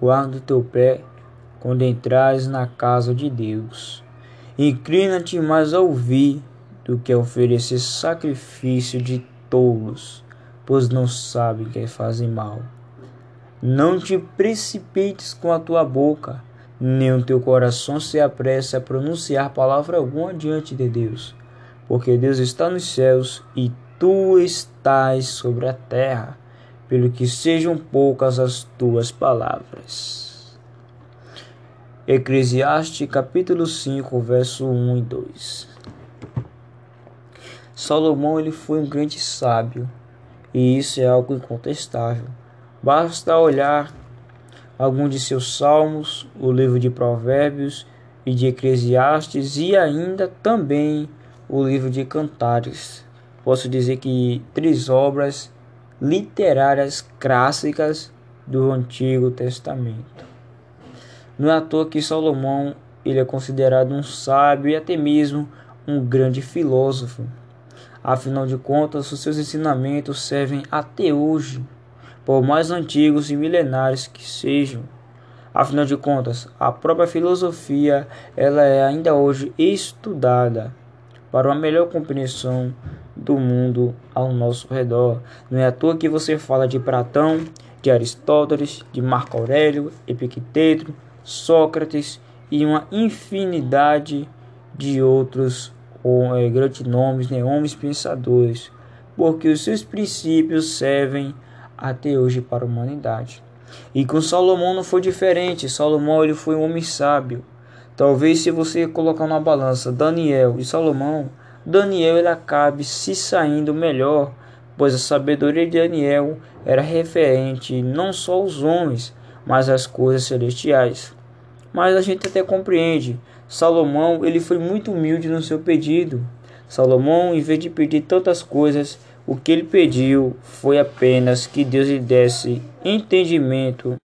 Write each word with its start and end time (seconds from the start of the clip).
guarda 0.00 0.38
o 0.38 0.40
teu 0.40 0.62
pé 0.62 1.00
quando 1.60 1.82
entrares 1.82 2.46
na 2.46 2.66
casa 2.66 3.14
de 3.14 3.28
Deus. 3.28 4.02
Inclina-te 4.58 5.40
mais 5.40 5.74
a 5.74 5.80
ouvir 5.80 6.42
do 6.84 6.98
que 6.98 7.12
a 7.12 7.18
oferecer 7.18 7.78
sacrifício 7.78 9.00
de 9.00 9.24
tolos, 9.50 10.24
pois 10.64 10.88
não 10.88 11.06
sabem 11.06 11.66
que 11.66 11.86
fazem 11.86 12.28
mal. 12.28 12.60
Não 13.60 13.98
te 13.98 14.18
precipites 14.18 15.34
com 15.34 15.52
a 15.52 15.58
tua 15.58 15.84
boca, 15.84 16.42
nem 16.80 17.12
o 17.12 17.24
teu 17.24 17.40
coração 17.40 17.98
se 17.98 18.20
apresse 18.20 18.76
a 18.76 18.80
pronunciar 18.80 19.50
palavra 19.50 19.96
alguma 19.96 20.32
diante 20.32 20.74
de 20.74 20.88
Deus, 20.88 21.34
porque 21.88 22.16
Deus 22.16 22.38
está 22.38 22.70
nos 22.70 22.84
céus 22.84 23.42
e 23.56 23.72
tu 23.98 24.38
estás 24.38 25.26
sobre 25.26 25.68
a 25.68 25.72
terra, 25.72 26.38
pelo 26.88 27.10
que 27.10 27.26
sejam 27.26 27.76
poucas 27.76 28.38
as 28.38 28.64
tuas 28.78 29.12
palavras. 29.12 30.58
Eclesiastes 32.06 33.06
capítulo 33.10 33.66
5, 33.66 34.18
verso 34.20 34.66
1 34.66 34.96
e 34.96 35.02
2. 35.02 35.68
Salomão 37.74 38.40
ele 38.40 38.50
foi 38.50 38.80
um 38.80 38.86
grande 38.88 39.20
sábio, 39.20 39.88
e 40.54 40.78
isso 40.78 41.00
é 41.00 41.06
algo 41.06 41.34
incontestável. 41.34 42.24
Basta 42.82 43.36
olhar 43.36 43.92
algum 44.78 45.08
de 45.08 45.20
seus 45.20 45.56
salmos, 45.56 46.26
o 46.40 46.50
livro 46.50 46.78
de 46.78 46.88
Provérbios 46.88 47.86
e 48.24 48.34
de 48.34 48.46
Eclesiastes 48.46 49.58
e 49.58 49.76
ainda 49.76 50.28
também 50.42 51.08
o 51.48 51.62
livro 51.62 51.90
de 51.90 52.04
Cantares. 52.04 53.04
Posso 53.44 53.68
dizer 53.68 53.98
que 53.98 54.42
três 54.54 54.88
obras 54.88 55.52
literárias 56.00 57.06
clássicas 57.18 58.12
do 58.46 58.70
Antigo 58.70 59.30
Testamento. 59.30 60.24
Não 61.38 61.50
é 61.50 61.56
à 61.56 61.60
toa 61.60 61.88
que 61.88 62.00
Salomão 62.00 62.74
ele 63.04 63.18
é 63.18 63.24
considerado 63.24 63.92
um 63.92 64.02
sábio 64.02 64.70
e 64.70 64.76
até 64.76 64.96
mesmo 64.96 65.48
um 65.86 66.04
grande 66.04 66.42
filósofo. 66.42 67.24
Afinal 68.02 68.46
de 68.46 68.56
contas, 68.56 69.10
os 69.10 69.20
seus 69.20 69.38
ensinamentos 69.38 70.22
servem 70.22 70.62
até 70.70 71.12
hoje 71.12 71.64
por 72.24 72.42
mais 72.42 72.70
antigos 72.70 73.30
e 73.30 73.36
milenares 73.36 74.06
que 74.06 74.22
sejam. 74.22 74.82
Afinal 75.52 75.84
de 75.84 75.96
contas, 75.96 76.46
a 76.60 76.70
própria 76.70 77.06
filosofia 77.06 78.06
ela 78.36 78.62
é 78.62 78.84
ainda 78.84 79.14
hoje 79.14 79.52
estudada 79.58 80.72
para 81.32 81.48
uma 81.48 81.54
melhor 81.54 81.88
compreensão 81.88 82.74
do 83.18 83.36
mundo 83.36 83.94
ao 84.14 84.32
nosso 84.32 84.72
redor. 84.72 85.20
Não 85.50 85.58
é 85.58 85.66
à 85.66 85.72
toa 85.72 85.96
que 85.96 86.08
você 86.08 86.38
fala 86.38 86.68
de 86.68 86.78
Platão, 86.78 87.40
de 87.82 87.90
Aristóteles, 87.90 88.84
de 88.92 89.02
Marco 89.02 89.36
Aurélio, 89.36 89.92
Epicteto, 90.06 90.94
Sócrates 91.22 92.20
e 92.50 92.64
uma 92.64 92.86
infinidade 92.90 94.28
de 94.76 95.02
outros 95.02 95.72
é, 96.36 96.48
grandes 96.48 96.86
nomes, 96.86 97.28
né, 97.28 97.44
homens 97.44 97.74
pensadores, 97.74 98.70
porque 99.16 99.48
os 99.48 99.62
seus 99.62 99.82
princípios 99.82 100.76
servem 100.78 101.34
até 101.76 102.18
hoje 102.18 102.40
para 102.40 102.64
a 102.64 102.66
humanidade. 102.66 103.42
E 103.94 104.04
com 104.04 104.20
Salomão 104.20 104.74
não 104.74 104.82
foi 104.82 105.00
diferente. 105.00 105.68
Salomão 105.68 106.24
ele 106.24 106.34
foi 106.34 106.54
um 106.54 106.62
homem 106.62 106.82
sábio. 106.82 107.44
Talvez 107.96 108.40
se 108.40 108.50
você 108.50 108.86
colocar 108.86 109.26
na 109.26 109.40
balança 109.40 109.92
Daniel 109.92 110.56
e 110.58 110.64
Salomão, 110.64 111.28
Daniel 111.68 112.16
ele 112.16 112.28
acabe 112.28 112.82
se 112.82 113.14
saindo 113.14 113.74
melhor, 113.74 114.32
pois 114.74 114.94
a 114.94 114.98
sabedoria 114.98 115.66
de 115.66 115.78
Daniel 115.78 116.38
era 116.64 116.80
referente 116.80 117.82
não 117.82 118.10
só 118.10 118.32
aos 118.32 118.62
homens, 118.62 119.14
mas 119.44 119.68
às 119.68 119.86
coisas 119.86 120.24
celestiais. 120.24 121.14
Mas 121.70 121.94
a 121.94 122.00
gente 122.00 122.26
até 122.26 122.42
compreende. 122.42 123.20
Salomão 123.46 124.24
ele 124.24 124.40
foi 124.40 124.56
muito 124.56 124.92
humilde 124.92 125.28
no 125.28 125.42
seu 125.42 125.58
pedido. 125.58 126.26
Salomão, 126.66 127.34
em 127.34 127.42
vez 127.42 127.58
de 127.58 127.68
pedir 127.68 128.00
tantas 128.00 128.42
coisas, 128.42 128.98
o 129.26 129.36
que 129.36 129.52
ele 129.52 129.64
pediu 129.64 130.38
foi 130.42 130.78
apenas 130.78 131.46
que 131.46 131.66
Deus 131.66 131.86
lhe 131.86 131.98
desse 131.98 132.62
entendimento, 132.82 133.98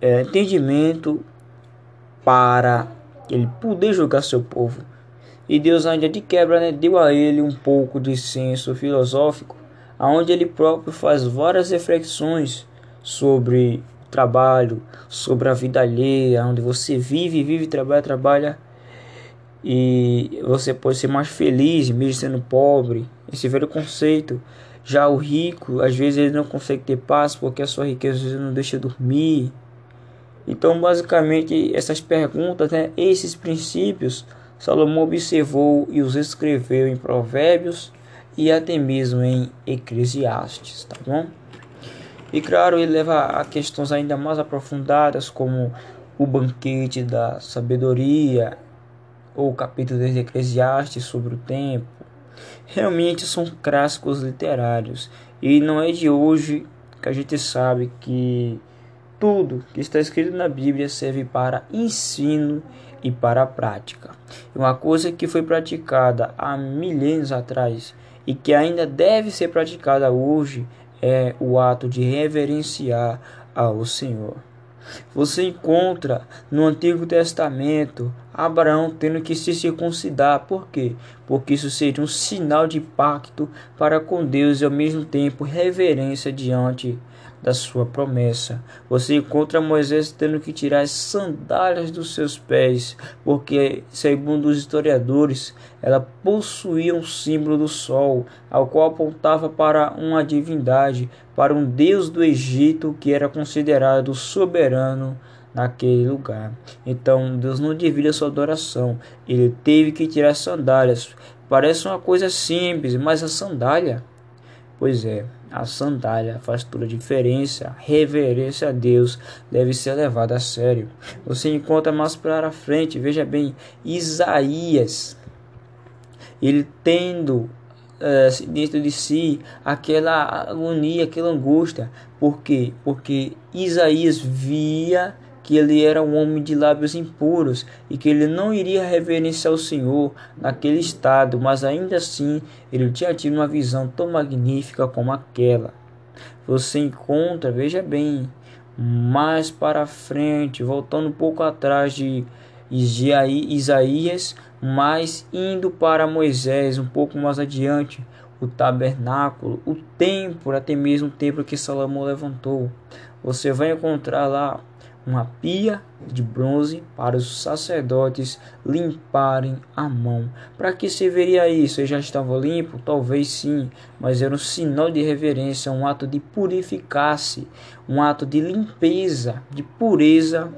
é, 0.00 0.22
entendimento 0.22 1.20
para 2.24 2.86
ele 3.28 3.48
poder 3.60 3.92
julgar 3.92 4.22
seu 4.22 4.40
povo. 4.40 4.97
E 5.48 5.58
Deus 5.58 5.86
ainda 5.86 6.08
de 6.08 6.20
quebra 6.20 6.60
né, 6.60 6.72
deu 6.72 6.98
a 6.98 7.12
ele 7.12 7.40
um 7.40 7.52
pouco 7.52 7.98
de 7.98 8.16
senso 8.16 8.74
filosófico, 8.74 9.56
aonde 9.98 10.32
ele 10.32 10.46
próprio 10.46 10.92
faz 10.92 11.24
várias 11.24 11.70
reflexões 11.70 12.66
sobre 13.02 13.82
trabalho, 14.10 14.82
sobre 15.08 15.48
a 15.48 15.54
vida 15.54 15.80
alheia, 15.80 16.44
onde 16.44 16.60
você 16.60 16.98
vive, 16.98 17.42
vive, 17.42 17.66
trabalha, 17.66 18.02
trabalha 18.02 18.58
e 19.62 20.40
você 20.44 20.72
pode 20.72 20.96
ser 20.98 21.08
mais 21.08 21.28
feliz 21.28 21.90
mesmo 21.90 22.14
sendo 22.14 22.40
pobre. 22.40 23.06
Esse 23.32 23.48
velho 23.48 23.66
conceito. 23.66 24.40
Já 24.84 25.06
o 25.06 25.16
rico, 25.16 25.82
às 25.82 25.94
vezes 25.94 26.18
ele 26.18 26.30
não 26.30 26.44
consegue 26.44 26.82
ter 26.82 26.96
paz 26.96 27.36
porque 27.36 27.60
a 27.60 27.66
sua 27.66 27.86
riqueza 27.86 28.38
não 28.38 28.54
deixa 28.54 28.78
dormir. 28.78 29.52
Então, 30.46 30.80
basicamente, 30.80 31.76
essas 31.76 32.00
perguntas, 32.00 32.70
né, 32.70 32.90
esses 32.96 33.34
princípios, 33.34 34.24
Salomão 34.58 35.04
observou 35.04 35.86
e 35.90 36.02
os 36.02 36.16
escreveu 36.16 36.88
em 36.88 36.96
Provérbios 36.96 37.92
e 38.36 38.50
até 38.50 38.78
mesmo 38.78 39.22
em 39.22 39.50
Eclesiastes, 39.66 40.84
tá 40.84 40.96
bom? 41.06 41.26
E 42.32 42.40
claro, 42.40 42.78
ele 42.78 42.92
leva 42.92 43.20
a 43.26 43.44
questões 43.44 43.90
ainda 43.90 44.16
mais 44.16 44.38
aprofundadas 44.38 45.30
como 45.30 45.72
o 46.18 46.26
banquete 46.26 47.02
da 47.02 47.40
sabedoria 47.40 48.58
ou 49.34 49.50
o 49.50 49.54
capítulo 49.54 50.00
de 50.00 50.18
Eclesiastes 50.18 51.04
sobre 51.04 51.36
o 51.36 51.38
tempo, 51.38 51.86
realmente 52.66 53.24
são 53.24 53.46
clássicos 53.62 54.20
literários. 54.22 55.10
E 55.40 55.60
não 55.60 55.80
é 55.80 55.92
de 55.92 56.10
hoje 56.10 56.66
que 57.00 57.08
a 57.08 57.12
gente 57.12 57.38
sabe 57.38 57.90
que 58.00 58.60
tudo 59.18 59.64
que 59.72 59.80
está 59.80 59.98
escrito 60.00 60.36
na 60.36 60.48
Bíblia 60.48 60.88
serve 60.88 61.24
para 61.24 61.64
ensino 61.72 62.62
e 63.02 63.10
para 63.10 63.42
a 63.42 63.46
prática. 63.46 64.10
Uma 64.54 64.74
coisa 64.74 65.12
que 65.12 65.26
foi 65.26 65.42
praticada 65.42 66.34
há 66.36 66.56
milênios 66.56 67.32
atrás 67.32 67.94
e 68.26 68.34
que 68.34 68.52
ainda 68.52 68.86
deve 68.86 69.30
ser 69.30 69.48
praticada 69.48 70.10
hoje 70.10 70.66
é 71.00 71.34
o 71.40 71.58
ato 71.58 71.88
de 71.88 72.02
reverenciar 72.02 73.20
ao 73.54 73.84
Senhor. 73.84 74.36
Você 75.14 75.42
encontra 75.42 76.22
no 76.50 76.64
Antigo 76.64 77.06
Testamento 77.06 78.12
Abraão 78.32 78.90
tendo 78.90 79.20
que 79.20 79.34
se 79.34 79.54
circuncidar. 79.54 80.40
Por 80.46 80.68
quê? 80.68 80.94
Porque 81.26 81.54
isso 81.54 81.70
seria 81.70 82.02
um 82.02 82.06
sinal 82.06 82.66
de 82.66 82.80
pacto 82.80 83.48
para 83.76 84.00
com 84.00 84.24
Deus 84.24 84.60
e 84.60 84.64
ao 84.64 84.70
mesmo 84.70 85.04
tempo 85.04 85.44
reverência 85.44 86.32
diante 86.32 86.98
da 87.42 87.54
sua 87.54 87.86
promessa. 87.86 88.62
Você 88.88 89.16
encontra 89.16 89.60
Moisés 89.60 90.10
tendo 90.10 90.40
que 90.40 90.52
tirar 90.52 90.80
as 90.80 90.90
sandálias 90.90 91.90
dos 91.90 92.14
seus 92.14 92.38
pés, 92.38 92.96
porque, 93.24 93.84
segundo 93.88 94.46
os 94.46 94.58
historiadores, 94.58 95.54
ela 95.80 96.00
possuía 96.00 96.94
um 96.94 97.02
símbolo 97.02 97.56
do 97.56 97.68
sol, 97.68 98.26
ao 98.50 98.66
qual 98.66 98.88
apontava 98.88 99.48
para 99.48 99.92
uma 99.92 100.24
divindade, 100.24 101.08
para 101.34 101.54
um 101.54 101.64
deus 101.64 102.10
do 102.10 102.22
Egito 102.22 102.96
que 102.98 103.12
era 103.12 103.28
considerado 103.28 104.14
soberano 104.14 105.16
naquele 105.54 106.08
lugar. 106.08 106.52
Então 106.84 107.36
Deus 107.36 107.58
não 107.58 107.74
divide 107.74 108.08
a 108.08 108.12
sua 108.12 108.28
adoração. 108.28 108.98
Ele 109.26 109.54
teve 109.64 109.92
que 109.92 110.06
tirar 110.06 110.30
as 110.30 110.38
sandálias. 110.38 111.14
Parece 111.48 111.88
uma 111.88 111.98
coisa 111.98 112.28
simples, 112.28 112.94
mas 112.94 113.22
a 113.22 113.28
sandália, 113.28 114.04
pois 114.78 115.04
é, 115.04 115.24
a 115.50 115.64
sandália 115.64 116.38
faz 116.40 116.64
toda 116.64 116.84
a 116.84 116.88
diferença. 116.88 117.74
Reverência 117.78 118.68
a 118.68 118.72
Deus 118.72 119.18
deve 119.50 119.72
ser 119.72 119.94
levada 119.94 120.36
a 120.36 120.40
sério. 120.40 120.88
Você 121.26 121.52
encontra 121.54 121.92
mais 121.92 122.16
para 122.16 122.50
frente, 122.50 122.98
veja 122.98 123.24
bem, 123.24 123.54
Isaías, 123.84 125.16
ele 126.40 126.66
tendo 126.82 127.50
uh, 128.00 128.46
dentro 128.48 128.80
de 128.80 128.90
si 128.90 129.40
aquela 129.64 130.48
agonia, 130.50 131.04
aquela 131.04 131.30
angústia. 131.30 131.90
Por 132.18 132.42
quê? 132.42 132.72
Porque 132.84 133.32
Isaías 133.52 134.18
via 134.18 135.14
que 135.48 135.56
ele 135.56 135.82
era 135.82 136.02
um 136.02 136.14
homem 136.14 136.42
de 136.42 136.54
lábios 136.54 136.94
impuros 136.94 137.64
e 137.88 137.96
que 137.96 138.10
ele 138.10 138.26
não 138.26 138.52
iria 138.52 138.84
reverenciar 138.84 139.54
o 139.54 139.56
Senhor 139.56 140.12
naquele 140.36 140.78
estado, 140.78 141.40
mas 141.40 141.64
ainda 141.64 141.96
assim 141.96 142.42
ele 142.70 142.90
tinha 142.90 143.14
tido 143.14 143.32
uma 143.32 143.48
visão 143.48 143.88
tão 143.88 144.10
magnífica 144.10 144.86
como 144.86 145.10
aquela. 145.10 145.72
Você 146.46 146.80
encontra, 146.80 147.50
veja 147.50 147.80
bem, 147.80 148.30
mais 148.76 149.50
para 149.50 149.86
frente, 149.86 150.62
voltando 150.62 151.08
um 151.08 151.12
pouco 151.12 151.42
atrás 151.42 151.94
de 151.94 152.26
Isaías, 152.70 154.36
mas 154.60 155.26
indo 155.32 155.70
para 155.70 156.06
Moisés, 156.06 156.78
um 156.78 156.84
pouco 156.86 157.16
mais 157.16 157.38
adiante, 157.38 158.06
o 158.38 158.46
tabernáculo, 158.46 159.62
o 159.64 159.76
templo, 159.96 160.54
até 160.54 160.76
mesmo 160.76 161.08
o 161.08 161.10
templo 161.10 161.42
que 161.42 161.56
Salomão 161.56 162.04
levantou. 162.04 162.70
você 163.24 163.50
vai 163.50 163.72
encontrar 163.72 164.26
lá 164.26 164.60
uma 165.08 165.24
pia 165.40 165.80
de 166.06 166.22
bronze 166.22 166.82
para 166.94 167.16
os 167.16 167.42
sacerdotes 167.42 168.38
limparem 168.64 169.56
a 169.74 169.88
mão. 169.88 170.30
Para 170.56 170.72
que 170.72 170.90
serviria 170.90 171.48
isso? 171.48 171.80
Ele 171.80 171.86
já 171.86 171.98
estava 171.98 172.36
limpo? 172.36 172.78
Talvez 172.84 173.28
sim, 173.28 173.70
mas 173.98 174.20
era 174.20 174.34
um 174.34 174.38
sinal 174.38 174.90
de 174.90 175.02
reverência, 175.02 175.72
um 175.72 175.86
ato 175.86 176.06
de 176.06 176.20
purificar-se, 176.20 177.48
um 177.88 178.02
ato 178.02 178.26
de 178.26 178.40
limpeza, 178.40 179.42
de 179.50 179.62
pureza, 179.62 180.52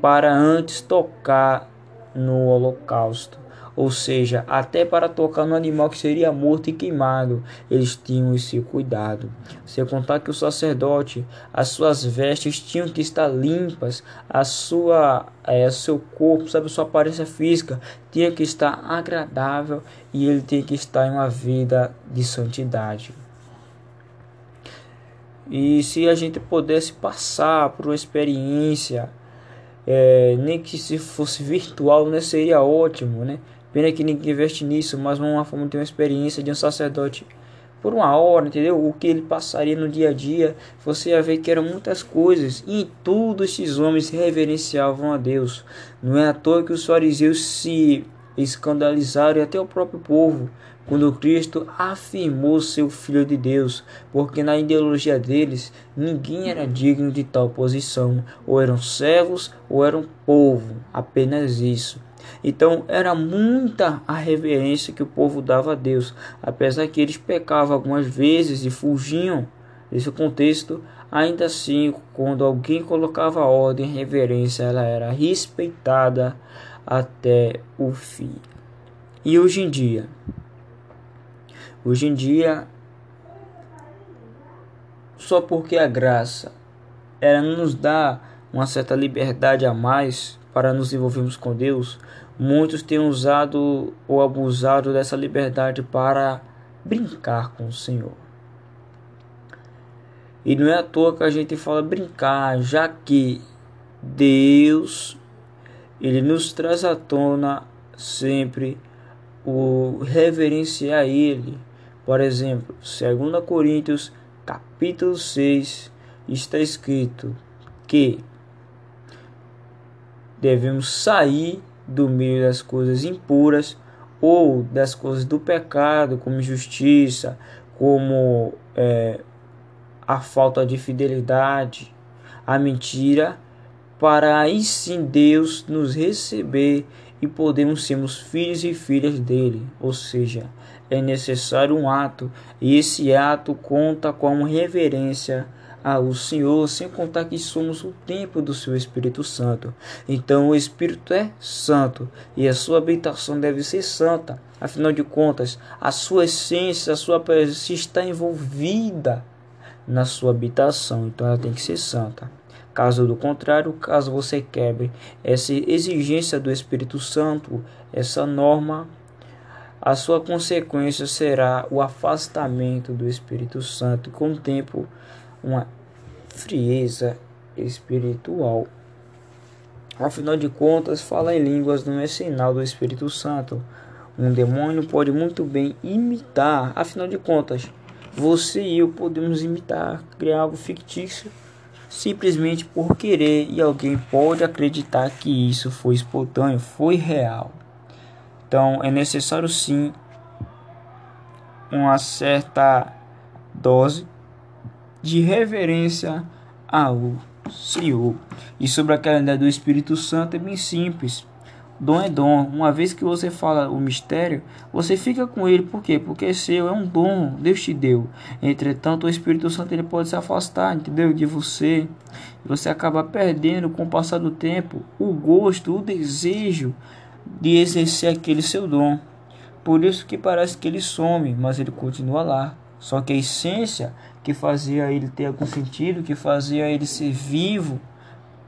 para 0.00 0.32
antes 0.34 0.80
tocar 0.80 1.70
no 2.14 2.46
holocausto 2.46 3.41
ou 3.74 3.90
seja, 3.90 4.44
até 4.46 4.84
para 4.84 5.08
tocar 5.08 5.46
no 5.46 5.54
animal 5.54 5.88
que 5.88 5.98
seria 5.98 6.30
morto 6.30 6.68
e 6.68 6.72
queimado, 6.72 7.42
eles 7.70 7.96
tinham 7.96 8.34
esse 8.34 8.60
cuidado. 8.60 9.30
Sem 9.64 9.84
contar 9.86 10.20
que 10.20 10.30
o 10.30 10.34
sacerdote, 10.34 11.26
as 11.52 11.68
suas 11.68 12.04
vestes 12.04 12.60
tinham 12.60 12.88
que 12.88 13.00
estar 13.00 13.28
limpas, 13.28 14.02
a 14.28 14.44
sua, 14.44 15.26
é, 15.44 15.70
seu 15.70 15.98
corpo, 15.98 16.48
sabe, 16.48 16.66
a 16.66 16.68
sua 16.68 16.84
aparência 16.84 17.24
física 17.24 17.80
tinha 18.10 18.30
que 18.30 18.42
estar 18.42 18.84
agradável 18.84 19.82
e 20.12 20.28
ele 20.28 20.42
tinha 20.42 20.62
que 20.62 20.74
estar 20.74 21.06
em 21.06 21.12
uma 21.12 21.28
vida 21.28 21.94
de 22.10 22.22
santidade. 22.22 23.14
E 25.50 25.82
se 25.82 26.08
a 26.08 26.14
gente 26.14 26.38
pudesse 26.38 26.92
passar 26.92 27.70
por 27.70 27.86
uma 27.86 27.94
experiência, 27.94 29.10
é, 29.86 30.36
nem 30.38 30.60
que 30.60 30.78
se 30.78 30.98
fosse 30.98 31.42
virtual, 31.42 32.06
né, 32.06 32.20
seria 32.20 32.62
ótimo, 32.62 33.24
né? 33.24 33.38
Pena 33.72 33.90
que 33.90 34.04
ninguém 34.04 34.32
investe 34.32 34.64
nisso, 34.64 34.98
mas 34.98 35.18
uma 35.18 35.44
forma 35.44 35.64
de 35.64 35.72
ter 35.72 35.78
uma 35.78 35.84
experiência 35.84 36.42
de 36.42 36.50
um 36.50 36.54
sacerdote 36.54 37.26
por 37.80 37.92
uma 37.92 38.16
hora, 38.16 38.46
entendeu? 38.46 38.84
O 38.86 38.92
que 38.92 39.06
ele 39.08 39.22
passaria 39.22 39.76
no 39.76 39.88
dia 39.88 40.10
a 40.10 40.12
dia, 40.12 40.54
você 40.84 41.10
ia 41.10 41.22
ver 41.22 41.38
que 41.38 41.50
eram 41.50 41.64
muitas 41.64 42.02
coisas, 42.02 42.62
e 42.66 42.82
em 42.82 42.90
tudo 43.02 43.42
esses 43.42 43.78
homens 43.78 44.08
reverenciavam 44.10 45.12
a 45.12 45.16
Deus. 45.16 45.64
Não 46.02 46.16
é 46.16 46.28
à 46.28 46.34
toa 46.34 46.62
que 46.62 46.72
os 46.72 46.86
fariseus 46.86 47.44
se 47.44 48.04
escandalizaram 48.36 49.40
e 49.40 49.42
até 49.42 49.60
o 49.60 49.66
próprio 49.66 49.98
povo 50.00 50.48
quando 50.86 51.12
Cristo 51.12 51.66
afirmou 51.78 52.60
ser 52.60 52.82
o 52.82 52.90
Filho 52.90 53.24
de 53.24 53.36
Deus, 53.36 53.84
porque 54.12 54.42
na 54.42 54.58
ideologia 54.58 55.18
deles 55.18 55.72
ninguém 55.96 56.50
era 56.50 56.66
digno 56.66 57.10
de 57.10 57.24
tal 57.24 57.48
posição, 57.48 58.24
ou 58.46 58.60
eram 58.60 58.78
servos 58.78 59.52
ou 59.70 59.84
eram 59.84 60.04
povo, 60.26 60.76
apenas 60.92 61.60
isso. 61.60 62.00
Então 62.42 62.84
era 62.88 63.14
muita 63.14 64.02
a 64.06 64.14
reverência 64.14 64.92
que 64.92 65.02
o 65.02 65.06
povo 65.06 65.40
dava 65.40 65.72
a 65.72 65.76
Deus, 65.76 66.14
apesar 66.42 66.86
que 66.88 67.00
eles 67.00 67.16
pecavam 67.16 67.74
algumas 67.74 68.06
vezes 68.06 68.64
e 68.64 68.70
fugiam 68.70 69.46
desse 69.90 70.10
contexto, 70.10 70.82
ainda 71.10 71.44
assim, 71.44 71.94
quando 72.14 72.44
alguém 72.44 72.82
colocava 72.82 73.44
ordem 73.44 73.86
e 73.86 73.92
reverência, 73.92 74.64
ela 74.64 74.82
era 74.82 75.10
respeitada 75.10 76.34
até 76.86 77.60
o 77.78 77.92
fim. 77.92 78.34
E 79.24 79.38
hoje 79.38 79.62
em 79.62 79.70
dia, 79.70 80.08
hoje 81.84 82.06
em 82.06 82.14
dia, 82.14 82.66
só 85.18 85.40
porque 85.40 85.76
a 85.76 85.86
graça 85.86 86.52
ela 87.20 87.40
nos 87.40 87.74
dá 87.74 88.20
uma 88.52 88.66
certa 88.66 88.96
liberdade 88.96 89.64
a 89.64 89.72
mais 89.72 90.38
para 90.52 90.72
nos 90.72 90.92
envolvermos 90.92 91.36
com 91.36 91.54
Deus, 91.54 91.98
muitos 92.38 92.82
têm 92.82 92.98
usado 92.98 93.94
ou 94.06 94.20
abusado 94.20 94.92
dessa 94.92 95.16
liberdade 95.16 95.82
para 95.82 96.40
brincar 96.84 97.52
com 97.52 97.68
o 97.68 97.72
Senhor. 97.72 98.12
E 100.44 100.56
não 100.56 100.66
é 100.66 100.78
à 100.78 100.82
toa 100.82 101.16
que 101.16 101.22
a 101.22 101.30
gente 101.30 101.56
fala 101.56 101.82
brincar, 101.82 102.60
já 102.60 102.88
que 102.88 103.40
Deus 104.02 105.16
ele 106.00 106.20
nos 106.20 106.52
traz 106.52 106.84
à 106.84 106.96
tona 106.96 107.62
sempre 107.96 108.76
o 109.44 110.00
reverenciar 110.02 111.06
ele. 111.06 111.56
Por 112.04 112.20
exemplo, 112.20 112.74
2 112.80 113.44
Coríntios 113.44 114.12
capítulo 114.44 115.16
6 115.16 115.92
está 116.28 116.58
escrito 116.58 117.36
que 117.86 118.18
devemos 120.42 120.92
sair 120.92 121.62
do 121.86 122.08
meio 122.08 122.42
das 122.42 122.60
coisas 122.60 123.04
impuras 123.04 123.76
ou 124.20 124.64
das 124.64 124.92
coisas 124.92 125.24
do 125.24 125.38
pecado, 125.38 126.18
como 126.18 126.40
injustiça, 126.40 127.38
como 127.78 128.52
é, 128.74 129.20
a 130.06 130.20
falta 130.20 130.66
de 130.66 130.76
fidelidade, 130.76 131.94
a 132.44 132.58
mentira, 132.58 133.38
para 134.00 134.40
aí 134.40 134.62
sim 134.62 135.04
Deus 135.04 135.64
nos 135.68 135.94
receber 135.94 136.86
e 137.20 137.28
podemos 137.28 137.86
sermos 137.86 138.18
filhos 138.18 138.64
e 138.64 138.74
filhas 138.74 139.20
dele. 139.20 139.64
Ou 139.80 139.92
seja, 139.92 140.50
é 140.90 141.00
necessário 141.00 141.76
um 141.76 141.88
ato, 141.88 142.30
e 142.60 142.76
esse 142.76 143.14
ato 143.14 143.54
conta 143.54 144.12
com 144.12 144.42
reverência 144.42 145.46
ao 145.82 146.14
Senhor, 146.14 146.68
sem 146.68 146.88
contar 146.88 147.24
que 147.24 147.38
somos 147.38 147.82
o 147.82 147.92
templo 148.06 148.40
do 148.40 148.54
seu 148.54 148.76
Espírito 148.76 149.24
Santo. 149.24 149.74
Então 150.08 150.48
o 150.48 150.54
Espírito 150.54 151.12
é 151.12 151.30
santo 151.40 152.08
e 152.36 152.46
a 152.46 152.54
sua 152.54 152.78
habitação 152.78 153.40
deve 153.40 153.62
ser 153.62 153.82
santa. 153.82 154.40
Afinal 154.60 154.92
de 154.92 155.02
contas, 155.02 155.58
a 155.80 155.90
sua 155.90 156.24
essência, 156.24 156.92
a 156.92 156.96
sua 156.96 157.18
presença 157.18 157.72
está 157.72 158.04
envolvida 158.04 159.24
na 159.86 160.04
sua 160.04 160.30
habitação, 160.30 161.08
então 161.08 161.26
ela 161.26 161.38
tem 161.38 161.52
que 161.52 161.60
ser 161.60 161.76
santa. 161.76 162.30
Caso 162.72 163.06
do 163.06 163.16
contrário, 163.16 163.72
caso 163.74 164.10
você 164.10 164.40
quebre 164.40 164.90
essa 165.22 165.52
exigência 165.52 166.40
do 166.40 166.50
Espírito 166.50 166.98
Santo, 166.98 167.62
essa 167.92 168.24
norma, 168.24 168.88
a 169.84 169.96
sua 169.96 170.20
consequência 170.20 171.06
será 171.06 171.66
o 171.68 171.82
afastamento 171.82 172.92
do 172.92 173.08
Espírito 173.08 173.60
Santo. 173.60 174.10
Com 174.10 174.30
o 174.30 174.38
tempo, 174.38 174.86
uma 175.42 175.66
frieza 176.28 177.16
espiritual. 177.56 178.66
Afinal 179.98 180.36
de 180.36 180.48
contas, 180.48 181.00
falar 181.02 181.36
em 181.36 181.42
línguas 181.42 181.84
não 181.84 182.00
é 182.00 182.06
sinal 182.06 182.54
do 182.54 182.62
Espírito 182.62 183.08
Santo. 183.10 183.62
Um 184.18 184.32
demônio 184.32 184.86
pode 184.86 185.10
muito 185.10 185.44
bem 185.44 185.76
imitar, 185.82 186.72
afinal 186.74 187.08
de 187.08 187.18
contas, 187.18 187.70
você 188.14 188.62
e 188.62 188.78
eu 188.78 188.88
podemos 188.88 189.42
imitar, 189.42 190.02
criar 190.18 190.40
algo 190.40 190.56
fictício 190.56 191.30
simplesmente 191.88 192.64
por 192.64 192.96
querer 192.96 193.48
e 193.50 193.60
alguém 193.60 193.98
pode 193.98 194.42
acreditar 194.42 195.10
que 195.10 195.50
isso 195.50 195.70
foi 195.70 195.94
espontâneo, 195.94 196.58
foi 196.58 196.96
real. 196.96 197.52
Então 198.48 198.80
é 198.82 198.90
necessário 198.90 199.48
sim 199.48 199.92
uma 201.70 201.98
certa 201.98 202.92
dose 203.52 204.06
de 205.02 205.20
reverência 205.20 206.24
ao 206.68 207.14
Senhor. 207.50 208.14
E 208.58 208.68
sobre 208.68 208.94
aquela 208.94 209.20
ideia 209.20 209.36
do 209.36 209.48
Espírito 209.48 209.96
Santo 209.96 210.36
é 210.36 210.38
bem 210.38 210.56
simples. 210.56 211.26
Dom 211.78 212.00
é 212.00 212.08
dom. 212.08 212.44
Uma 212.44 212.70
vez 212.70 212.92
que 212.92 213.02
você 213.02 213.28
fala 213.28 213.68
o 213.68 213.80
mistério, 213.80 214.40
você 214.72 214.96
fica 214.96 215.26
com 215.26 215.48
ele. 215.48 215.64
Por 215.64 215.82
quê? 215.82 215.98
Porque 215.98 216.26
é 216.26 216.32
seu, 216.32 216.68
é 216.68 216.72
um 216.72 216.86
dom. 216.86 217.34
Deus 217.40 217.60
te 217.60 217.74
deu. 217.74 218.08
Entretanto, 218.40 219.04
o 219.04 219.08
Espírito 219.10 219.50
Santo 219.50 219.72
ele 219.72 219.82
pode 219.82 220.08
se 220.08 220.14
afastar, 220.14 220.76
entendeu? 220.76 221.12
De 221.12 221.26
você. 221.26 221.88
Você 222.44 222.68
acaba 222.68 223.02
perdendo 223.02 223.68
com 223.68 223.82
o 223.82 223.88
passar 223.88 224.18
do 224.18 224.30
tempo 224.30 224.82
o 224.96 225.12
gosto, 225.12 225.76
o 225.76 225.82
desejo 225.82 226.72
de 227.40 227.56
exercer 227.56 228.12
aquele 228.16 228.42
seu 228.42 228.68
dom. 228.68 229.00
Por 229.64 229.84
isso 229.84 230.06
que 230.06 230.16
parece 230.16 230.56
que 230.56 230.68
ele 230.68 230.80
some, 230.80 231.34
mas 231.34 231.58
ele 231.58 231.72
continua 231.72 232.22
lá. 232.22 232.54
Só 232.78 233.00
que 233.00 233.12
a 233.12 233.16
essência 233.16 233.92
que 234.22 234.32
fazia 234.32 234.90
ele 234.92 235.08
ter 235.08 235.26
algum 235.26 235.46
sentido, 235.46 236.02
que 236.02 236.14
fazia 236.14 236.68
ele 236.68 236.86
ser 236.86 237.12
vivo, 237.12 237.80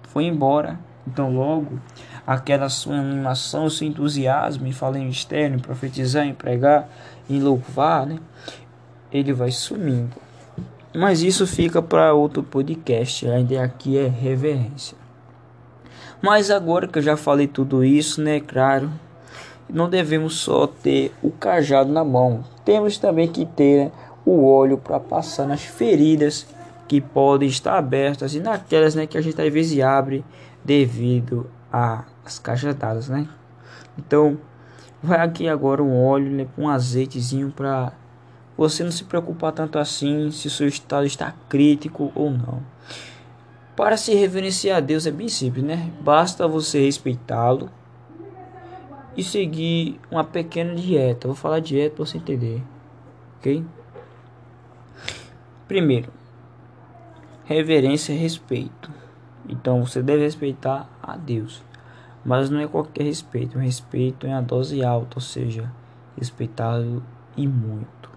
foi 0.03 0.25
embora. 0.25 0.79
Então, 1.07 1.35
logo, 1.35 1.79
aquela 2.27 2.69
sua 2.69 2.97
animação, 2.97 3.69
seu 3.69 3.87
entusiasmo 3.87 4.67
em 4.67 4.73
falar 4.73 4.99
em 4.99 5.07
mistério, 5.07 5.57
em 5.57 5.59
profetizar, 5.59 6.27
em 6.27 6.35
pregar, 6.35 6.89
em 7.29 7.41
louvar, 7.41 8.07
né? 8.07 8.19
ele 9.13 9.33
vai 9.33 9.51
sumindo. 9.51 10.17
Mas 10.95 11.23
isso 11.23 11.47
fica 11.47 11.83
para 11.83 12.15
outro 12.15 12.43
podcast. 12.43 13.29
A 13.29 13.41
ideia 13.41 13.65
aqui 13.65 13.99
é 13.99 14.07
reverência. 14.07 14.97
Mas 16.23 16.51
agora 16.51 16.89
que 16.89 16.99
eu 16.99 17.03
já 17.03 17.17
falei 17.17 17.47
tudo 17.47 17.85
isso, 17.85 18.23
né, 18.23 18.41
claro, 18.41 18.91
não 19.69 19.91
devemos 19.91 20.37
só 20.37 20.67
ter 20.67 21.13
o 21.23 21.31
cajado 21.31 21.93
na 21.93 22.05
mão. 22.05 22.45
Temos 22.65 22.97
também 22.97 23.29
que 23.29 23.45
ter 23.45 23.87
né, 23.87 23.93
o 24.25 24.47
óleo 24.47 24.79
para 24.79 24.99
passar 24.99 25.47
nas 25.47 25.63
feridas 25.63 26.47
que 26.89 27.01
podem 27.01 27.49
estar 27.49 27.77
abertas 27.77 28.35
e 28.35 28.41
naquelas 28.41 28.95
né, 28.95 29.07
que 29.07 29.17
a 29.17 29.21
gente 29.21 29.41
às 29.41 29.53
vezes 29.53 29.81
abre 29.81 30.25
devido 30.65 31.49
às 31.73 32.39
cajadadas, 32.39 33.09
né? 33.09 33.29
Então, 33.99 34.39
vai 35.03 35.21
aqui 35.21 35.49
agora 35.49 35.83
um 35.83 36.03
óleo 36.03 36.31
né, 36.31 36.47
com 36.55 36.63
um 36.63 36.69
azeitezinho 36.69 37.51
para 37.51 37.93
você 38.57 38.85
não 38.85 38.91
se 38.91 39.05
preocupar 39.05 39.53
tanto 39.53 39.79
assim 39.79 40.31
se 40.31 40.49
seu 40.49 40.69
estado 40.69 41.07
está 41.07 41.35
crítico 41.49 42.13
ou 42.15 42.31
não. 42.31 42.63
Para 43.77 43.97
se 43.97 44.15
reverenciar 44.15 44.79
a 44.79 44.81
Deus 44.81 45.07
é 45.07 45.11
bem 45.11 45.29
simples, 45.29 45.65
né? 45.65 45.91
Basta 46.01 46.47
você 46.47 46.85
respeitá-lo 46.85 47.69
e 49.17 49.25
seguir 49.25 50.01
uma 50.11 50.23
pequena 50.23 50.75
dieta. 50.75 51.27
Vou 51.27 51.37
falar 51.37 51.59
dieta 51.59 51.97
para 51.97 52.07
você 52.07 52.19
entender, 52.19 52.63
ok? 53.39 53.65
Primeiro, 55.67 56.13
reverência 57.45 58.13
e 58.13 58.17
respeito. 58.17 58.91
Então 59.49 59.85
você 59.85 60.03
deve 60.03 60.23
respeitar 60.23 60.89
a 61.03 61.17
Deus, 61.17 61.63
mas 62.25 62.51
não 62.51 62.61
é 62.61 62.67
qualquer 62.67 63.05
respeito. 63.05 63.57
O 63.57 63.61
respeito 63.61 64.27
é 64.27 64.33
a 64.33 64.41
dose 64.41 64.85
alta, 64.85 65.17
ou 65.17 65.23
seja, 65.23 65.71
respeitá-lo 66.19 67.03
e 67.37 67.47
muito. 67.47 68.11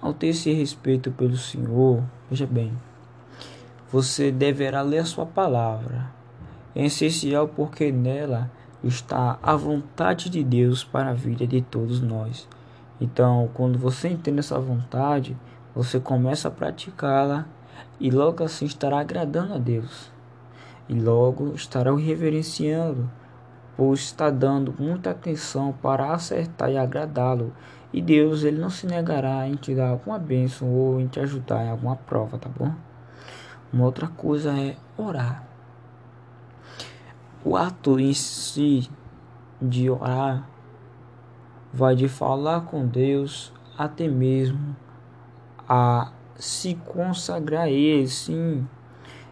Ao 0.00 0.12
ter 0.12 0.28
esse 0.28 0.52
respeito 0.52 1.10
pelo 1.10 1.36
Senhor, 1.36 2.02
veja 2.30 2.46
bem, 2.46 2.72
você 3.90 4.30
deverá 4.30 4.82
ler 4.82 4.98
a 4.98 5.04
sua 5.04 5.24
palavra. 5.24 6.10
É 6.74 6.84
essencial 6.84 7.48
porque 7.48 7.90
nela 7.90 8.50
está 8.84 9.38
a 9.42 9.56
vontade 9.56 10.28
de 10.28 10.44
Deus 10.44 10.84
para 10.84 11.10
a 11.10 11.14
vida 11.14 11.46
de 11.46 11.62
todos 11.62 12.00
nós. 12.00 12.46
Então, 13.00 13.48
quando 13.54 13.78
você 13.78 14.08
entende 14.08 14.40
essa 14.40 14.58
vontade, 14.58 15.36
você 15.78 16.00
começa 16.00 16.48
a 16.48 16.50
praticá-la 16.50 17.46
e 18.00 18.10
logo 18.10 18.42
assim 18.42 18.64
estará 18.64 18.98
agradando 18.98 19.54
a 19.54 19.58
Deus. 19.58 20.10
E 20.88 20.98
logo 20.98 21.54
estará 21.54 21.92
o 21.92 21.96
reverenciando, 21.96 23.08
pois 23.76 24.00
está 24.00 24.28
dando 24.28 24.74
muita 24.76 25.12
atenção 25.12 25.72
para 25.72 26.12
acertar 26.12 26.68
e 26.68 26.76
agradá-lo. 26.76 27.52
E 27.92 28.02
Deus 28.02 28.42
ele 28.42 28.58
não 28.58 28.68
se 28.68 28.88
negará 28.88 29.46
em 29.46 29.54
te 29.54 29.72
dar 29.72 29.90
alguma 29.90 30.18
bênção 30.18 30.68
ou 30.68 31.00
em 31.00 31.06
te 31.06 31.20
ajudar 31.20 31.64
em 31.64 31.70
alguma 31.70 31.94
prova, 31.94 32.38
tá 32.38 32.48
bom? 32.48 32.74
Uma 33.72 33.84
outra 33.84 34.08
coisa 34.08 34.58
é 34.58 34.74
orar. 34.96 35.44
O 37.44 37.56
ato 37.56 38.00
em 38.00 38.12
si 38.14 38.90
de 39.62 39.88
orar 39.88 40.44
vai 41.72 41.94
de 41.94 42.08
falar 42.08 42.62
com 42.62 42.84
Deus 42.84 43.52
até 43.78 44.08
mesmo 44.08 44.74
a 45.68 46.10
se 46.36 46.74
consagrar 46.74 47.64
a 47.64 47.70
Ele, 47.70 48.06
sim. 48.08 48.66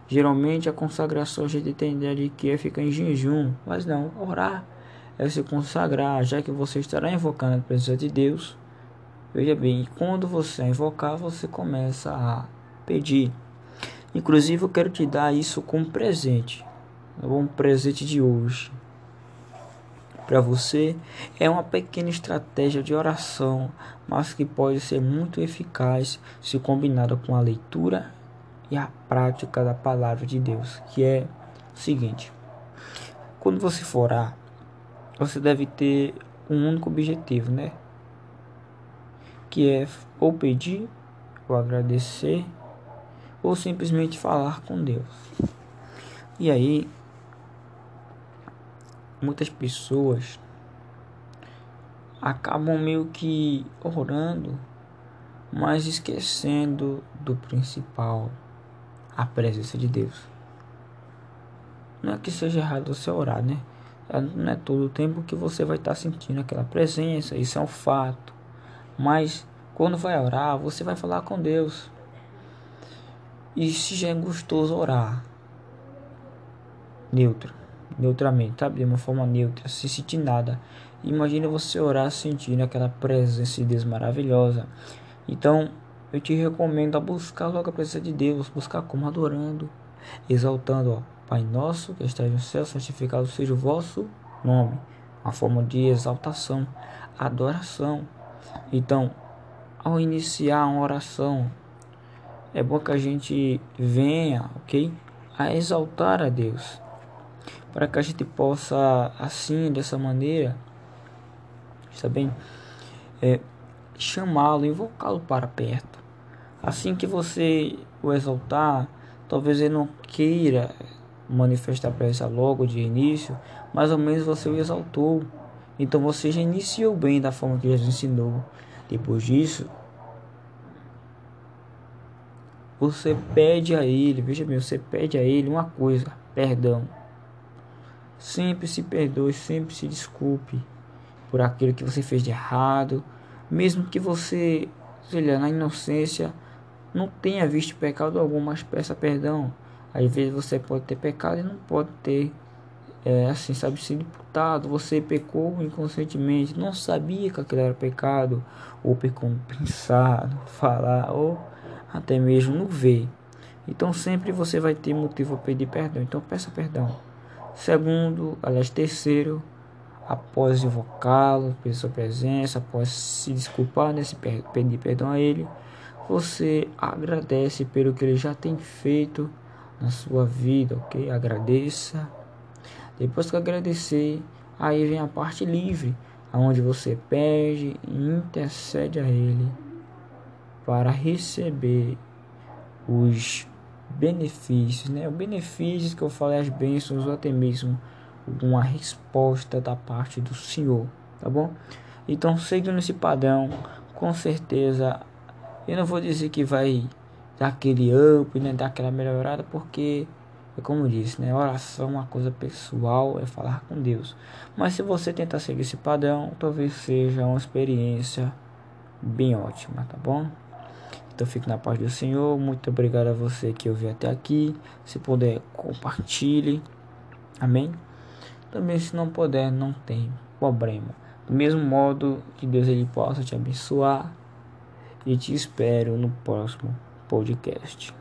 Geralmente 0.07 0.69
a 0.69 0.73
consagração 0.73 1.45
a 1.45 1.47
gente 1.47 1.73
tem 1.73 1.93
ideia 1.93 2.15
de 2.15 2.29
que 2.29 2.49
é 2.49 2.57
ficar 2.57 2.81
em 2.81 2.91
jejum, 2.91 3.53
mas 3.65 3.85
não, 3.85 4.11
orar 4.19 4.65
é 5.19 5.27
se 5.27 5.41
consagrar, 5.41 6.23
já 6.23 6.41
que 6.41 6.51
você 6.51 6.79
estará 6.79 7.11
invocando 7.11 7.57
a 7.57 7.59
presença 7.59 7.97
de 7.97 8.07
Deus. 8.07 8.55
Veja 9.33 9.55
bem, 9.55 9.87
quando 9.97 10.27
você 10.27 10.63
invocar, 10.63 11.17
você 11.17 11.47
começa 11.47 12.11
a 12.11 12.45
pedir. 12.85 13.31
Inclusive, 14.13 14.63
eu 14.63 14.69
quero 14.69 14.89
te 14.89 15.05
dar 15.05 15.33
isso 15.33 15.61
como 15.61 15.85
presente 15.85 16.63
um 17.23 17.47
presente 17.47 18.05
de 18.05 18.21
hoje 18.21 18.71
para 20.27 20.41
você 20.41 20.93
é 21.39 21.49
uma 21.49 21.63
pequena 21.63 22.09
estratégia 22.09 22.83
de 22.83 22.93
oração, 22.93 23.71
mas 24.05 24.33
que 24.33 24.43
pode 24.43 24.81
ser 24.81 24.99
muito 24.99 25.39
eficaz 25.39 26.19
se 26.41 26.59
combinada 26.59 27.15
com 27.15 27.33
a 27.33 27.39
leitura 27.39 28.11
e 28.69 28.75
a 28.75 28.89
prática 29.07 29.63
da 29.63 29.73
palavra 29.73 30.25
de 30.25 30.37
Deus, 30.37 30.81
que 30.89 31.01
é 31.01 31.25
o 31.73 31.79
seguinte: 31.79 32.31
quando 33.39 33.57
você 33.59 33.85
for 33.85 34.01
orar, 34.01 34.37
você 35.17 35.39
deve 35.39 35.65
ter 35.65 36.13
um 36.49 36.67
único 36.67 36.89
objetivo, 36.89 37.49
né? 37.49 37.71
Que 39.49 39.69
é 39.69 39.87
ou 40.19 40.33
pedir, 40.33 40.89
ou 41.47 41.55
agradecer, 41.55 42.45
ou 43.41 43.55
simplesmente 43.55 44.19
falar 44.19 44.61
com 44.61 44.83
Deus. 44.83 45.05
E 46.37 46.51
aí, 46.51 46.87
muitas 49.21 49.49
pessoas 49.49 50.39
acabam 52.21 52.77
meio 52.77 53.05
que 53.07 53.65
orando, 53.83 54.59
mas 55.51 55.85
esquecendo 55.85 57.03
do 57.19 57.35
principal, 57.35 58.31
a 59.15 59.25
presença 59.25 59.77
de 59.77 59.87
Deus. 59.87 60.27
Não 62.01 62.13
é 62.13 62.17
que 62.17 62.29
seja 62.29 62.59
errado 62.59 62.93
você 62.93 63.09
orar, 63.09 63.43
né? 63.43 63.59
É, 64.09 64.21
não 64.21 64.51
é 64.51 64.55
todo 64.55 64.85
o 64.85 64.89
tempo 64.89 65.23
que 65.23 65.35
você 65.35 65.65
vai 65.65 65.77
estar 65.77 65.95
sentindo 65.95 66.39
aquela 66.39 66.63
presença, 66.63 67.35
isso 67.35 67.57
é 67.57 67.61
um 67.61 67.67
fato. 67.67 68.33
Mas 68.97 69.47
quando 69.73 69.97
vai 69.97 70.19
orar, 70.19 70.57
você 70.57 70.83
vai 70.83 70.95
falar 70.95 71.21
com 71.21 71.41
Deus. 71.41 71.89
E 73.55 73.71
se 73.71 73.95
já 73.95 74.09
é 74.09 74.13
gostoso 74.13 74.75
orar, 74.75 75.23
neutro 77.11 77.66
neutramente, 77.97 78.55
sabe? 78.59 78.79
De 78.79 78.85
uma 78.85 78.97
forma 78.97 79.25
neutra, 79.25 79.67
sem 79.67 79.89
sentir 79.89 80.17
nada. 80.17 80.59
Imagina 81.03 81.47
você 81.47 81.79
orar 81.79 82.09
sentindo 82.11 82.63
aquela 82.63 82.89
presença 82.89 83.61
de 83.61 83.67
Deus 83.67 83.83
maravilhosa. 83.83 84.67
Então, 85.27 85.69
eu 86.11 86.19
te 86.19 86.33
recomendo 86.33 86.95
a 86.95 86.99
buscar 86.99 87.47
logo 87.47 87.69
a 87.69 87.73
presença 87.73 88.01
de 88.01 88.13
Deus, 88.13 88.49
buscar 88.49 88.81
como 88.81 89.07
adorando, 89.07 89.69
exaltando, 90.29 90.91
ó, 90.91 91.17
Pai 91.27 91.43
nosso 91.43 91.93
que 91.93 92.05
estás 92.05 92.31
no 92.31 92.39
céu, 92.39 92.65
santificado 92.65 93.27
seja 93.27 93.53
o 93.53 93.57
vosso 93.57 94.07
nome. 94.45 94.79
Uma 95.25 95.33
forma 95.33 95.61
de 95.61 95.85
exaltação, 95.87 96.65
adoração. 97.19 98.07
Então, 98.71 99.11
ao 99.83 99.99
iniciar 99.99 100.65
uma 100.67 100.81
oração, 100.81 101.51
é 102.53 102.63
bom 102.63 102.79
que 102.79 102.91
a 102.93 102.97
gente 102.97 103.59
venha, 103.77 104.49
ok? 104.55 104.89
A 105.37 105.53
exaltar 105.53 106.21
a 106.21 106.29
Deus 106.29 106.81
para 107.77 107.87
que 107.87 107.99
a 107.99 108.01
gente 108.01 108.25
possa, 108.25 109.11
assim, 109.19 109.71
dessa 109.71 109.99
maneira, 109.99 110.57
está 111.91 112.09
bem? 112.09 112.33
É, 113.21 113.39
chamá-lo, 113.95 114.65
invocá-lo 114.65 115.19
para 115.19 115.45
perto. 115.45 115.99
Assim 116.63 116.95
que 116.95 117.05
você 117.05 117.77
o 118.01 118.11
exaltar, 118.11 118.89
talvez 119.29 119.61
ele 119.61 119.75
não 119.75 119.87
queira 120.01 120.73
manifestar 121.29 121.89
a 121.89 121.91
presença 121.91 122.25
logo 122.25 122.65
de 122.65 122.79
início, 122.79 123.37
mas 123.71 123.91
ao 123.91 123.99
menos 123.99 124.25
você 124.25 124.49
o 124.49 124.57
exaltou. 124.57 125.21
Então 125.77 126.01
você 126.01 126.31
já 126.31 126.41
iniciou 126.41 126.95
bem 126.95 127.21
da 127.21 127.31
forma 127.31 127.59
que 127.59 127.69
Jesus 127.69 127.89
ensinou. 127.89 128.43
Depois 128.89 129.21
disso, 129.21 129.69
você 132.79 133.15
pede 133.35 133.75
a 133.75 133.85
ele, 133.85 134.19
veja 134.23 134.43
bem, 134.43 134.59
você 134.59 134.79
pede 134.79 135.15
a 135.15 135.21
ele 135.21 135.47
uma 135.47 135.65
coisa, 135.65 136.11
perdão. 136.33 136.96
Sempre 138.17 138.67
se 138.67 138.81
perdoe, 138.83 139.31
sempre 139.33 139.75
se 139.75 139.87
desculpe 139.87 140.59
por 141.29 141.41
aquilo 141.41 141.73
que 141.73 141.83
você 141.83 142.01
fez 142.01 142.23
de 142.23 142.31
errado, 142.31 143.03
mesmo 143.49 143.85
que 143.85 143.99
você, 143.99 144.67
sei 145.09 145.37
na 145.37 145.49
inocência, 145.49 146.33
não 146.93 147.07
tenha 147.07 147.47
visto 147.47 147.75
pecado 147.75 148.19
algum, 148.19 148.39
mas 148.39 148.63
peça 148.63 148.95
perdão. 148.95 149.53
Às 149.93 150.13
vezes 150.13 150.33
você 150.33 150.59
pode 150.59 150.85
ter 150.85 150.95
pecado 150.95 151.39
e 151.39 151.43
não 151.43 151.55
pode 151.67 151.89
ter, 152.03 152.31
é, 153.05 153.27
assim, 153.29 153.53
sabe, 153.53 153.81
sido 153.81 154.01
imputado. 154.01 154.67
Você 154.69 154.99
pecou 154.99 155.61
inconscientemente, 155.61 156.57
não 156.57 156.73
sabia 156.73 157.29
que 157.29 157.39
aquilo 157.39 157.61
era 157.61 157.73
pecado, 157.73 158.43
ou 158.83 158.95
pecou 158.95 159.29
no 159.29 159.39
pensar, 159.39 160.27
no 160.27 160.45
falar, 160.45 161.11
ou 161.11 161.39
até 161.93 162.19
mesmo 162.19 162.55
no 162.55 162.65
ver. 162.65 163.07
Então 163.67 163.91
sempre 163.91 164.31
você 164.31 164.59
vai 164.59 164.73
ter 164.73 164.93
motivo 164.93 165.35
para 165.35 165.45
pedir 165.45 165.67
perdão. 165.67 166.01
Então 166.01 166.21
peça 166.21 166.49
perdão. 166.51 167.06
Segundo, 167.57 168.37
aliás, 168.41 168.69
terceiro, 168.69 169.41
após 170.07 170.63
invocá-lo 170.63 171.55
pela 171.63 171.73
sua 171.73 171.89
presença, 171.89 172.59
após 172.59 172.87
se 172.87 173.33
desculpar, 173.33 173.91
né, 173.91 174.03
se 174.03 174.15
pedir 174.15 174.77
perdão 174.77 175.09
a 175.09 175.19
ele, 175.19 175.45
você 176.07 176.67
agradece 176.77 177.65
pelo 177.65 177.95
que 177.95 178.05
ele 178.05 178.15
já 178.15 178.35
tem 178.35 178.55
feito 178.57 179.27
na 179.81 179.89
sua 179.89 180.23
vida, 180.23 180.75
ok? 180.75 181.09
Agradeça. 181.09 182.07
Depois 182.97 183.29
que 183.29 183.35
agradecer, 183.35 184.21
aí 184.59 184.87
vem 184.87 184.99
a 184.99 185.07
parte 185.07 185.43
livre, 185.43 185.95
aonde 186.31 186.61
você 186.61 186.95
pede 187.09 187.75
e 187.87 187.91
intercede 187.91 188.99
a 188.99 189.07
ele 189.09 189.51
para 190.63 190.91
receber 190.91 191.97
os 192.87 193.47
benefícios, 193.89 194.89
né? 194.89 195.07
O 195.07 195.11
benefícios 195.11 195.93
que 195.93 196.01
eu 196.01 196.09
falei, 196.09 196.39
as 196.39 196.49
bênçãos, 196.49 197.05
ou 197.05 197.13
até 197.13 197.31
mesmo 197.31 197.79
uma 198.41 198.61
resposta 198.61 199.61
da 199.61 199.75
parte 199.75 200.19
do 200.19 200.33
Senhor, 200.33 200.85
tá 201.19 201.29
bom? 201.29 201.51
Então, 202.07 202.37
seguindo 202.37 202.77
esse 202.77 202.93
padrão, 202.93 203.49
com 203.95 204.13
certeza, 204.13 204.99
eu 205.67 205.75
não 205.77 205.85
vou 205.85 205.99
dizer 205.99 206.29
que 206.29 206.43
vai 206.43 206.83
dar 207.37 207.47
aquele 207.47 207.91
up, 207.93 208.39
né? 208.39 208.53
Dar 208.53 208.67
aquela 208.67 208.91
melhorada, 208.91 209.43
porque 209.43 210.07
é 210.57 210.61
como 210.61 210.89
disse, 210.89 211.21
né? 211.21 211.33
Oração 211.33 211.87
é 211.87 211.91
uma 211.91 212.05
coisa 212.05 212.31
pessoal, 212.31 213.19
é 213.19 213.25
falar 213.25 213.63
com 213.67 213.81
Deus. 213.81 214.15
Mas 214.55 214.73
se 214.73 214.81
você 214.81 215.13
tentar 215.13 215.39
seguir 215.39 215.61
esse 215.61 215.77
padrão, 215.77 216.31
talvez 216.39 216.73
seja 216.73 217.25
uma 217.25 217.37
experiência 217.37 218.33
bem 219.01 219.35
ótima, 219.35 219.85
tá 219.87 219.97
bom? 220.03 220.27
Então 221.17 221.25
fique 221.25 221.49
na 221.49 221.57
paz 221.57 221.79
do 221.79 221.89
Senhor. 221.89 222.37
Muito 222.37 222.69
obrigado 222.69 223.07
a 223.07 223.11
você 223.11 223.51
que 223.51 223.67
ouviu 223.67 223.89
até 223.89 224.07
aqui. 224.07 224.55
Se 224.85 224.99
puder, 224.99 225.41
compartilhe. 225.51 226.61
Amém? 227.39 227.71
Também 228.51 228.77
se 228.77 228.95
não 228.95 229.09
puder, 229.09 229.51
não 229.51 229.73
tem 229.73 230.13
problema. 230.37 230.89
Do 231.25 231.33
mesmo 231.33 231.59
modo 231.59 232.21
que 232.37 232.45
Deus 232.45 232.67
ele 232.67 232.87
possa 232.93 233.23
te 233.23 233.33
abençoar. 233.33 234.13
E 235.07 235.17
te 235.17 235.33
espero 235.33 235.97
no 235.97 236.11
próximo 236.23 236.77
podcast. 237.07 237.96